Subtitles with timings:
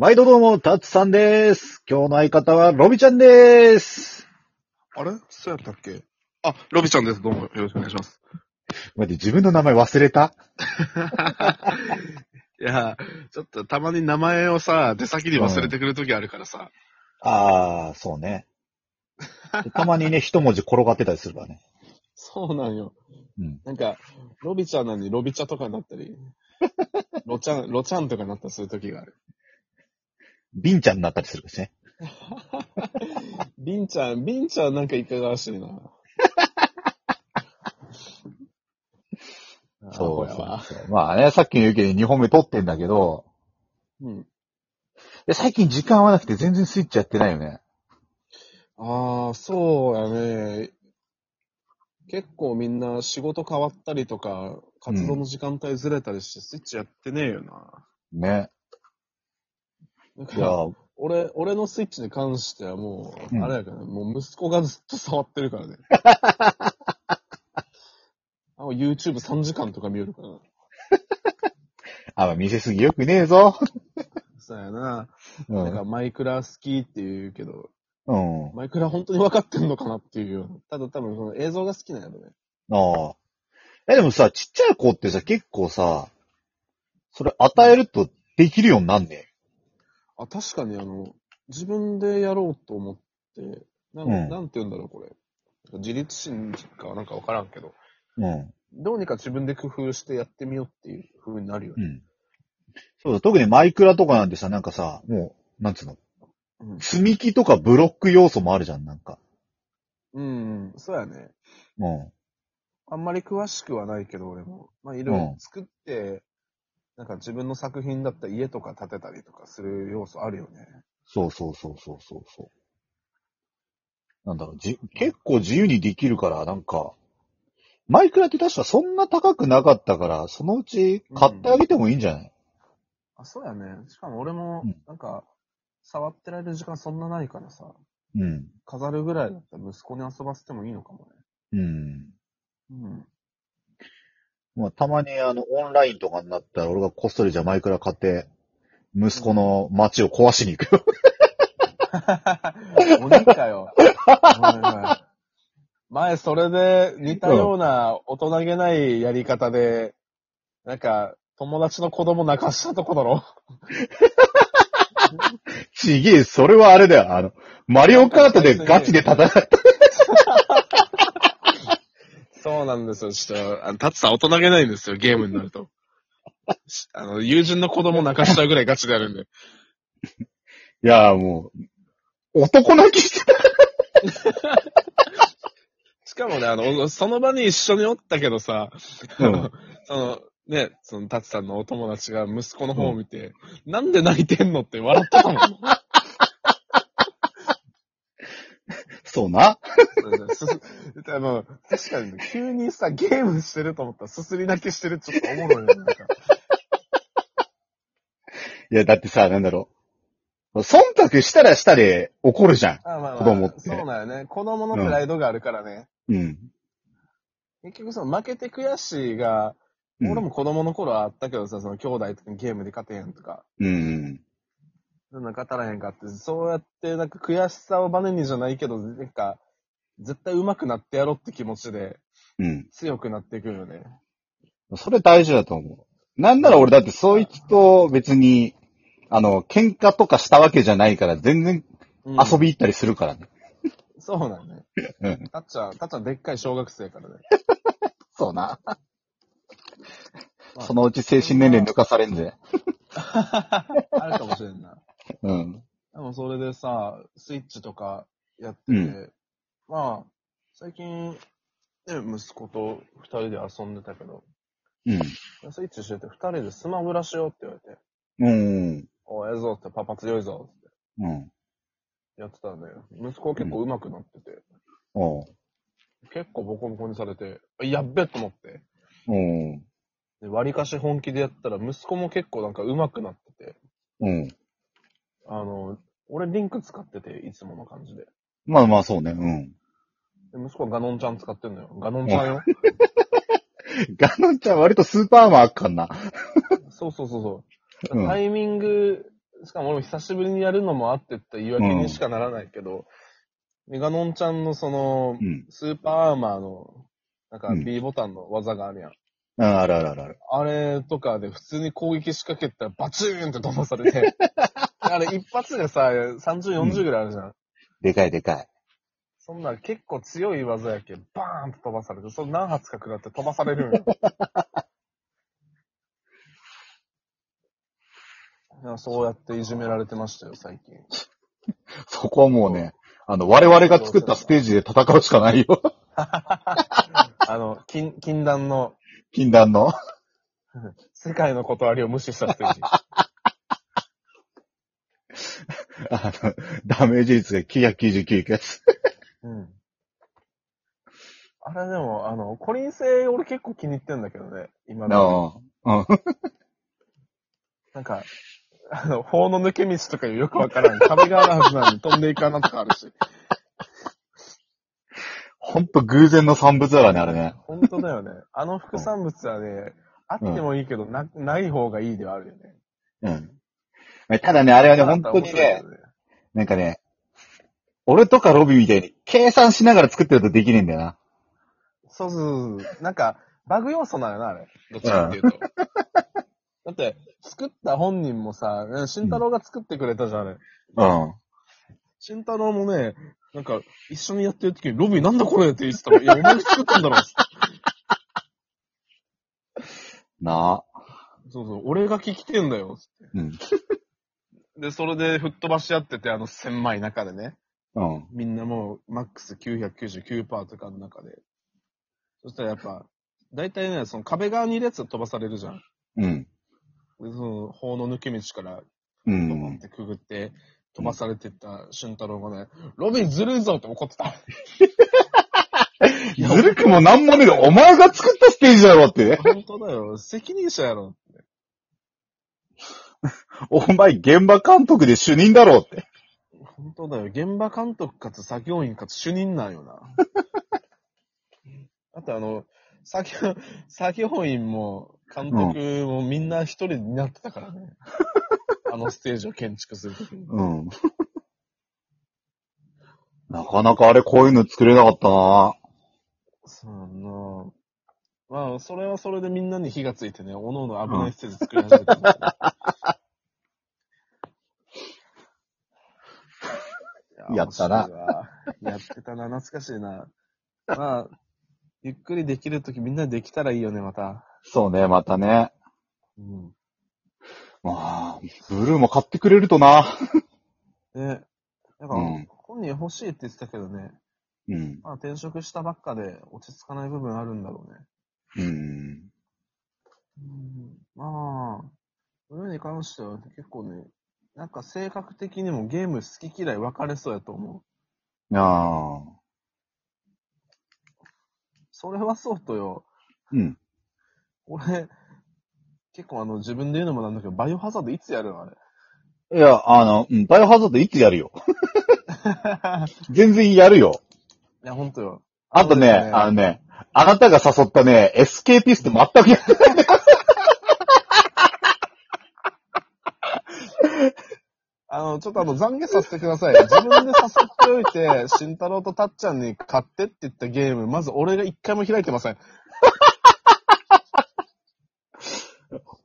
[0.00, 1.82] 毎度どうも、タツさんです。
[1.86, 4.26] 今日の相方はロビちゃんです。
[4.96, 5.10] あれ？
[5.28, 6.02] そうやったっけ？
[6.42, 7.20] あ、ロビちゃんです。
[7.20, 8.18] どうもよろしくお願いします。
[8.96, 10.32] 待って、自分の名前忘れた？
[12.58, 12.96] いや、
[13.30, 16.70] ちょっとたまに名前をさ、出先に忘れてくるときあるからさ。
[17.20, 18.46] あー、そうね。
[19.64, 21.60] でたまにね、 一文字転がってたりするからね。
[22.14, 22.94] そうなんよ。
[23.38, 23.60] うん。
[23.66, 23.98] なんか、
[24.40, 26.16] ロビちゃんなのにロビ茶とかになったり、
[27.26, 29.14] ロちゃん、ロちゃんとかになったりするときがある。
[30.54, 31.70] ビンちゃんになったりするしね。
[33.58, 35.68] ビンちゃん、ビンちゃんなんかいかがわしいな。
[39.92, 40.62] そうやわ。
[40.62, 40.88] そう。
[40.88, 43.24] まあね、さっきの言うけど2本目撮ってんだけど、
[44.00, 44.26] うん。
[45.26, 47.60] で最近時間合わなくて全然スイッチやってないよね。
[48.76, 50.70] ああ、そうやね。
[52.08, 57.84] 結構みんな仕事変わったりとか、活動の時間帯ずれたりして、スイッチやってねえよな。
[58.12, 58.50] ね。
[60.20, 65.78] なんいやか、俺、俺のスイッチに関してはもう、うんあれやからね、もう息子がずっと触ってるからね。
[68.56, 70.28] あの YouTube3 時間とか見よるから。
[72.14, 73.58] あ、まあ見せすぎよくねえぞ。
[74.38, 75.08] そうやな。
[75.48, 75.90] うなんかん。
[75.90, 77.70] マイクラ好きって言うけど、
[78.06, 78.16] う
[78.52, 78.54] ん。
[78.54, 80.56] マイクラ本当に分かってんのかなっていうような。
[80.68, 82.32] ただ多分その映像が好きなんやろね。
[82.70, 83.16] ああ。
[83.90, 86.08] え、でもさ、ちっちゃい子ってさ、結構さ、
[87.12, 89.29] それ与えるとできるようになんねえ。
[90.20, 91.14] あ、確かにあの、
[91.48, 92.96] 自分でやろうと思っ
[93.34, 95.16] て、なん,、うんなんて言うんだろう、これ。
[95.78, 97.74] 自立心かなんか分からんけど、
[98.18, 98.54] うん。
[98.72, 101.84] どうにか自分で工夫してやってみようっていう風になるよね。
[101.84, 102.02] うん。
[103.02, 105.96] そうだ、特にマイクラとかなんてさ、なんかさ、もう、なんつうの、
[106.60, 106.80] うん。
[106.80, 109.18] 積み木とかブロック要素もあるじゃん、なんか。
[110.12, 111.30] うん、そうやね。
[111.78, 112.12] うん。
[112.88, 114.70] あんまり詳しくはないけど、俺も。
[114.82, 116.22] まあ、いろいろうん作って、
[116.96, 120.66] なんか自分の作品だったら家とか建てたりとかする要素あるよね。
[121.06, 122.60] そうそうそうそうそうそう。
[124.24, 126.92] なんだろう、じ、結構自由にできるから、なんか、
[127.88, 132.32] マイクラって確かそんな高くなかったから、そのうち買ってあげてもいいんじゃない、
[133.16, 133.88] あ、そうやね。
[133.88, 135.24] しかも俺もうん、なんか、
[135.82, 137.74] 触ってられる時間そんなないからさ、
[138.14, 141.14] うん、飾るぐらいだったら息子に遊ばせてもいいのかもね。
[141.52, 142.10] うん。
[142.70, 143.06] うん。
[144.60, 148.26] まあ、たまにあの、オンラインとかになったら、俺がこっそりじゃあマイクラ買って、
[148.94, 150.84] 息子の街を壊しに行くよ。
[153.00, 153.72] 鬼かよ。
[155.88, 159.94] 前、それで似たような大人げないやり方で、
[160.64, 163.24] なんか、友達の子供泣かしたとこだろ
[165.74, 167.16] ちげえ、それはあれだよ。
[167.16, 167.32] あの、
[167.66, 169.48] マリオカートでガチで戦った。
[172.42, 173.12] そうなんですよ。
[173.12, 175.68] ちょっと、あの、タツさん大人げないんですよ、ゲームになると。
[176.92, 179.22] あの、友人の子供泣かしちゃうぐらいガチでやるんで。
[179.22, 179.24] い
[180.82, 181.50] や、も
[182.34, 183.34] う、男泣きしてた。
[186.06, 188.70] しかもね、あの、その場に一緒におったけどさ、
[189.18, 189.50] うん
[189.84, 193.32] その、ね、その、タツさんのお友達が息子の方を見て、
[193.66, 195.60] なんで泣いてんのって笑ってたもん。
[199.12, 199.58] そうな。
[201.08, 205.74] あの、確かに、急にさ、ゲームしてると思ったら、すすり泣きしてるちょっとおもろいよね。
[205.74, 205.92] なんか
[208.70, 209.68] いや、だってさ、なんだろ
[210.54, 210.60] う。
[210.60, 212.74] 忖度したらしたで怒るじゃん。
[212.76, 214.26] あまあまあ子供ってそうだよね。
[214.26, 215.88] 子供のプライドがあるからね。
[216.08, 216.38] うん。
[217.62, 219.54] 結局その負けて悔しいが、
[220.00, 224.22] うん俺も子供の頃はあったけどさ、その兄弟とかにゲームで勝てへんとか、うん。
[225.12, 229.38] そんな勝たらへんかって、そうやってなんか悔しさをバネにじゃないけど、なんか、
[229.98, 231.98] 絶対上手くなってやろうって気持ちで
[232.38, 232.66] うん。
[232.70, 233.82] 強くなっていくよね。
[234.76, 235.86] それ大事だと思う。
[236.20, 238.54] なんなら俺だってそいつと別に、
[239.08, 241.64] あの、喧嘩とかしたわけじゃないから全然
[242.04, 243.28] うん遊び行ったりするからね。
[243.98, 244.64] そうなんね。
[245.00, 245.28] うん。
[245.28, 247.16] たっちゃん、たっちゃんでっかい小学生からね。
[248.14, 248.58] そうな。
[248.64, 248.78] まあ
[250.62, 252.34] そのうち精神年齢抜かされんぜ。
[252.94, 253.66] あ
[254.12, 254.76] るかもしれんな。
[255.22, 255.62] うん。
[255.92, 258.06] でもそれでさ、スイッチとか
[258.38, 259.12] やってて、うん
[259.68, 260.10] まあ、
[260.52, 261.16] 最近、ね、
[261.86, 264.24] 息子と二人で遊んでたけど、
[264.86, 265.52] うん。
[265.52, 267.80] スイッチしてて二人でスマブラしようって言われて、
[268.18, 268.88] うん。
[269.06, 270.68] おええぞってパパ強いぞって
[270.98, 271.32] うん。
[272.16, 272.68] やってたらね、
[273.00, 274.42] 息子結構上手くなってて、
[274.94, 275.24] おう。
[276.12, 278.60] 結構ボコボコにされて、やっべと思って、
[279.06, 279.58] うん。
[280.20, 283.54] で割かし本気でやったら息子も結構なんか上手くなってて、
[284.00, 284.28] うん。
[285.30, 285.78] あの、
[286.08, 288.06] 俺リンク使ってて、いつもの感じで。
[288.46, 289.12] まあまあそうね。
[289.12, 289.52] うん。
[290.32, 291.70] で息子はガノンちゃん使ってんのよ。
[291.80, 292.42] ガノンちゃんよ。
[293.96, 295.88] ガノンちゃん割とスーパーマンあっかんな。
[296.70, 297.44] そうそうそうそ
[297.92, 297.98] う。
[297.98, 299.10] うんタイミング
[299.44, 302.86] しかも俺も久しぶりにやるのもあってって言い訳にしかならないけど、
[303.68, 305.46] メガノンちゃんのそのう、ん。
[305.48, 306.84] スーパーアーマーの、
[307.30, 308.92] なんかうん B ボタンの技があるやん。
[309.38, 310.18] うん、あるあるあるある。
[310.30, 314.14] あれとかで普通に攻撃仕掛けたらバチーンって飛ばされて、
[314.90, 317.32] あれ一発でさ、30、40ぐらいあるじゃん。
[317.80, 318.46] でかいでかい。
[319.18, 323.84] そんな結構強い技やけん、バーンと飛ばされて、それ何発か食らって飛ばされるんよ。
[328.62, 330.74] いやそうやっていじめられてましたよ、最近。
[331.86, 332.74] そこはもうね、
[333.06, 335.62] あの、我々が作ったステージで戦うしかないよ。
[335.96, 338.74] あの、禁、禁断の
[339.12, 339.72] 禁断の。
[340.92, 342.60] 世界の断りを無視したステージ。
[345.90, 346.34] あの、
[346.66, 348.62] ダメージ率が999いくやつ。
[349.22, 349.48] うん。
[351.42, 355.42] あれでも、あの、コリン星俺結構気に入ってんだけどね、今の。
[355.64, 355.78] うん。
[355.78, 355.86] うん。
[357.74, 358.02] なんか、
[358.70, 360.78] あの、法の抜け道とかよくわからん。
[360.78, 362.92] 壁があるはずなのに飛んでいかなとかあるし。
[365.38, 367.34] ほんと偶然の産物だからね、あれね。
[367.46, 368.10] 本当だよね。
[368.32, 369.72] あの副産物はね、
[370.06, 372.54] あってもいいけど、な、ない方がいいではあるよね。
[373.02, 373.39] うん。
[374.18, 375.62] ただね、あれはね、本当にね、
[376.34, 376.80] なんかね、
[377.86, 380.96] 俺とかロビーみたいに計算しながら作ってるとできねえんだよな。
[381.88, 382.82] そうそうそう。
[382.82, 384.46] なんか、バグ要素なのよな、あれ。
[384.70, 385.38] どっちかっていうと。
[385.38, 390.36] だって、作った本人もさ、ね慎太郎が作ってくれたじゃん、あれ。
[390.76, 391.14] うん。
[391.98, 392.94] 慎太郎もね、
[393.34, 393.60] なんか、
[393.90, 396.96] 一緒にやってる時に、ロビーなんだこれって言ってたら、いや、お前が作ったんだろ。
[400.20, 400.64] なあ。
[401.30, 402.76] そうそう、俺が聞きてんだよ。
[402.76, 403.32] つってうん。
[404.60, 407.34] で、それで吹っ飛ばし合ってて、あの狭い中でね。
[407.74, 408.06] うん。
[408.12, 411.18] みんなもう、マックス999%とかの中で。
[412.22, 412.84] そしたらやっぱ、
[413.32, 415.62] 大体ね、その壁側にいるやつは飛ばされるじゃん。
[415.96, 416.24] うん。
[416.24, 416.28] で、
[416.98, 418.62] その、法の抜け道から、う
[419.06, 419.58] ドンっん。
[419.60, 420.32] てくぐって、
[420.74, 424.14] 飛ばされてった俊太郎がね、ロビンずるいぞって怒ってた。
[426.16, 427.40] ずるくもなんもねえよ。
[427.42, 429.16] お前が作ったステージだろって。
[429.16, 429.96] 本当だよ。
[429.96, 430.94] 責任者やろ。
[433.48, 435.86] お前現場監督で主任だろって。
[436.56, 437.04] 本当だよ。
[437.04, 439.80] 現場監督かつ作業員かつ主任なんよな。
[441.94, 442.44] あとあの、
[442.84, 443.34] 作業、
[443.68, 447.76] 作業員も監督もみんな一人になってたからね。
[448.72, 450.26] あのステージを建築するときに。
[450.26, 450.68] うん。
[453.28, 455.54] なかなかあれこういうの作れなかったな
[456.44, 457.52] そうやんな
[458.28, 462.26] まあ、それはそれでみんなに火がついてね、おのおの危ないステージ作り始めたんだけど。
[467.34, 467.88] やったな
[468.62, 470.08] やってたな、懐かしいな。
[470.66, 471.08] まあ、
[471.82, 474.24] ゆっくりできるときみんなでできたらいいよね、また。
[474.42, 475.52] そうね、またね。
[476.18, 476.54] うん。
[477.62, 479.84] まあ、ブルーも買ってくれるとな。
[480.94, 481.22] ね。
[481.78, 483.92] なんか、うん本人欲しいって言ってたけどね、
[484.48, 484.80] うん。
[484.82, 487.78] まあ転職したばっかで落ち着かない部分あるんだろうね。
[488.36, 489.10] うん。
[490.18, 491.70] うん、まあ、
[492.28, 493.84] それに関しては結構ね、
[494.40, 497.62] なんか性格的にもゲーム好き嫌い分かれそうやと思
[498.30, 498.38] う。
[498.38, 499.20] ああ。
[501.70, 502.86] それはそうとよ。
[503.32, 503.58] うん。
[504.46, 504.88] 俺、
[505.92, 508.46] 結構あの自分で言うのもなんだけど、バイオハザードいつやるのあ
[509.30, 509.38] れ？
[509.38, 511.32] いや、あの、うん、バイオハザードいつやるよ。
[513.10, 514.00] 全然やるよ。
[514.64, 515.20] いや、ほんとよ。
[515.50, 516.62] あとね、あのね、
[516.94, 519.86] あなたが誘ったね、エスケーピスト全くやってない。
[519.86, 520.29] あ
[525.12, 526.54] の、ちょっとあの、懺悔させてください。
[526.54, 532.38] 自分で誘っておいて、慎太郎とたっちゃんに買ってって言ったゲーム、まず俺が一回も開いてません。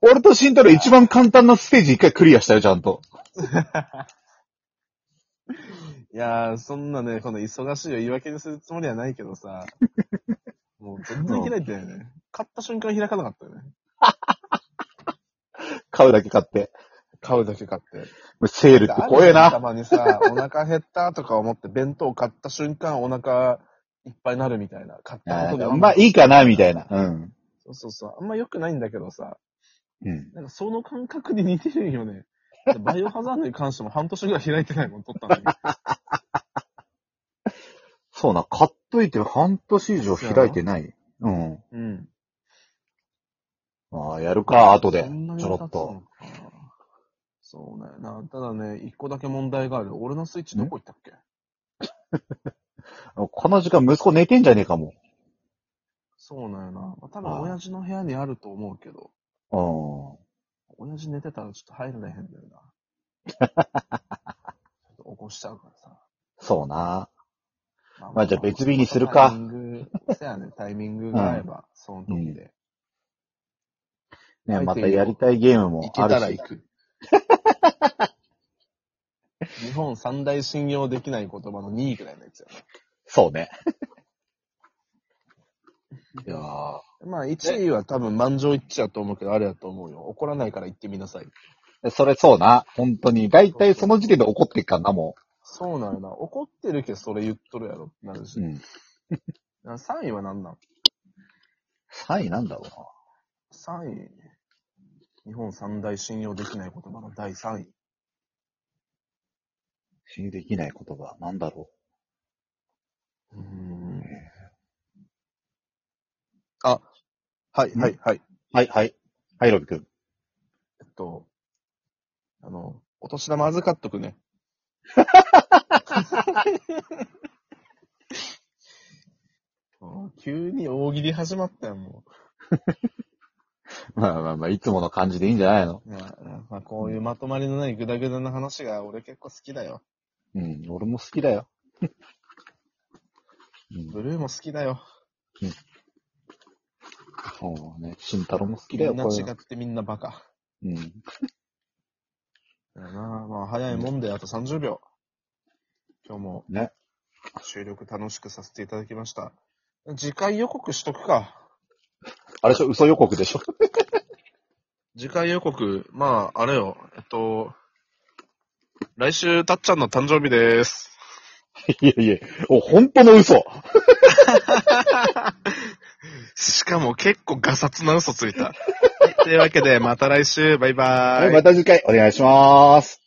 [0.00, 3.00] 俺と慎太郎一番簡単なステージ一回クリアしたよ、ちゃんと。
[6.12, 9.66] いやー、そんなね、この忙しいを言い訳にするつもりはないけどさ、
[10.78, 12.12] もう全然開いてないね。
[12.30, 13.62] 買った瞬間開かなかったよね。
[15.90, 16.70] 買うだけ買って。
[17.24, 18.06] 買うだけ買って。
[18.46, 19.50] セールって怖えな。
[19.50, 23.60] たまにさ、 お腹減ったとか思って弁当買った瞬間お腹
[24.04, 24.98] いっぱいになるみたいな。
[25.02, 26.86] 買ったことであーまあいいかな、みたいな。
[26.90, 27.32] うん。
[27.64, 28.14] そうそうそう。
[28.20, 29.38] あんま良くないんだけどさ、
[30.04, 30.30] うん。
[30.32, 32.26] なんかその感覚に似てるんよね。
[32.80, 35.42] バイオハザードに関しても半年ぐらい開いてないもん、撮ったのに。
[38.12, 40.94] そうな、買っといて半年以上開いてない。
[41.20, 41.62] うん。
[41.72, 42.08] うん。
[43.92, 45.04] ああ、やるか、後で。
[45.38, 46.02] ちょろっと。
[47.54, 47.90] かそうね。
[48.00, 49.96] な、ただね、一個だけ問題がある。
[49.96, 51.12] 俺のスイッチどこ行ったっけ？
[53.16, 54.92] この時間息子寝てんじゃねえかも。
[56.16, 56.80] そうなんよな。
[56.80, 59.10] まあ多分親父の部屋にあると思うけど、
[59.52, 60.18] うん。
[60.78, 62.62] 親父寝てたらちょっと入られへんだよな。
[65.04, 65.98] 起こしちゃうからさ。
[66.40, 67.08] そうな。
[68.00, 72.52] ままあじゃあ別日にするかタイミング、そやね、 タイミングが合えば、その時で。
[74.46, 76.20] ね、またやりたいゲームも行けあるし。
[76.20, 76.64] たら行く。
[79.60, 82.46] 日本三大信用できない言葉の2位ぐらいのやつや
[83.06, 83.50] そうね。
[86.26, 86.82] いやーな。
[87.06, 90.00] まあ1位は多分満場一致やと思うけど、あれやと思うよ。
[90.00, 91.26] 怒らないから言ってみなさい。
[91.90, 92.64] それそうな。
[92.76, 93.28] 本当に。
[93.28, 96.10] だいたいその時点で怒ってっからな、もそうなるな。
[96.10, 98.26] 怒ってるけどそれ言っとるやろってなるう。
[98.26, 98.40] し。
[98.40, 98.60] うん。
[99.66, 100.58] 3位は何なん
[101.92, 102.62] ？3位なんだろ
[103.50, 104.10] う ?3 位。
[105.26, 107.64] 日本三大信用できない言葉の第3位。
[107.64, 107.66] な。
[110.06, 111.16] 信用できない言葉。
[111.20, 111.68] なんだろ
[113.32, 113.36] う？
[113.36, 114.02] ーん。
[116.62, 116.80] あ、
[117.52, 118.16] はい、はい、はい。
[118.16, 118.20] う。
[118.52, 118.94] はい、はい。
[119.38, 119.86] はい、ロビ君。
[120.80, 121.26] えっと、
[122.42, 124.16] あの、お年玉預かっとくね。
[129.80, 132.04] もう急に大喜利始まったよ、も
[133.94, 135.82] まあまあまあ、いつもの感じでいいんじゃないの？
[135.86, 135.88] う。
[135.88, 136.16] いや
[136.50, 139.82] まあ、こういうまとまりのないグダグダな話が俺結構好きだよ。
[140.34, 141.48] うん、俺も好きだよ。
[143.70, 144.80] うん、ブルーも好きだよ。
[147.38, 147.96] そうね。
[147.98, 149.14] 慎太郎も好きだよ、みんな。
[149.14, 150.22] 違ってみんなバカ。
[150.62, 150.74] うん。
[150.74, 150.82] だ
[152.82, 154.80] よなまあ、早いもんであと30秒。
[156.06, 156.72] 今日もね。
[157.42, 159.32] 収録楽しくさせていただきました。
[159.96, 161.43] 次回予告しとくか。
[162.44, 162.66] あれでしょ？
[162.66, 163.40] 嘘予告でしょ？
[164.98, 167.54] 次回予告、まあ、あれよ、えっと、
[168.98, 170.90] 来週、たっちゃんの誕生日です。
[171.80, 172.18] いやいや、
[172.50, 173.42] お、本当の嘘。
[176.36, 178.52] しかも結構ガサツな嘘ついた。
[179.22, 181.24] というわけで、また来週、バイバーイ。
[181.26, 183.03] はい、また次回お願いします。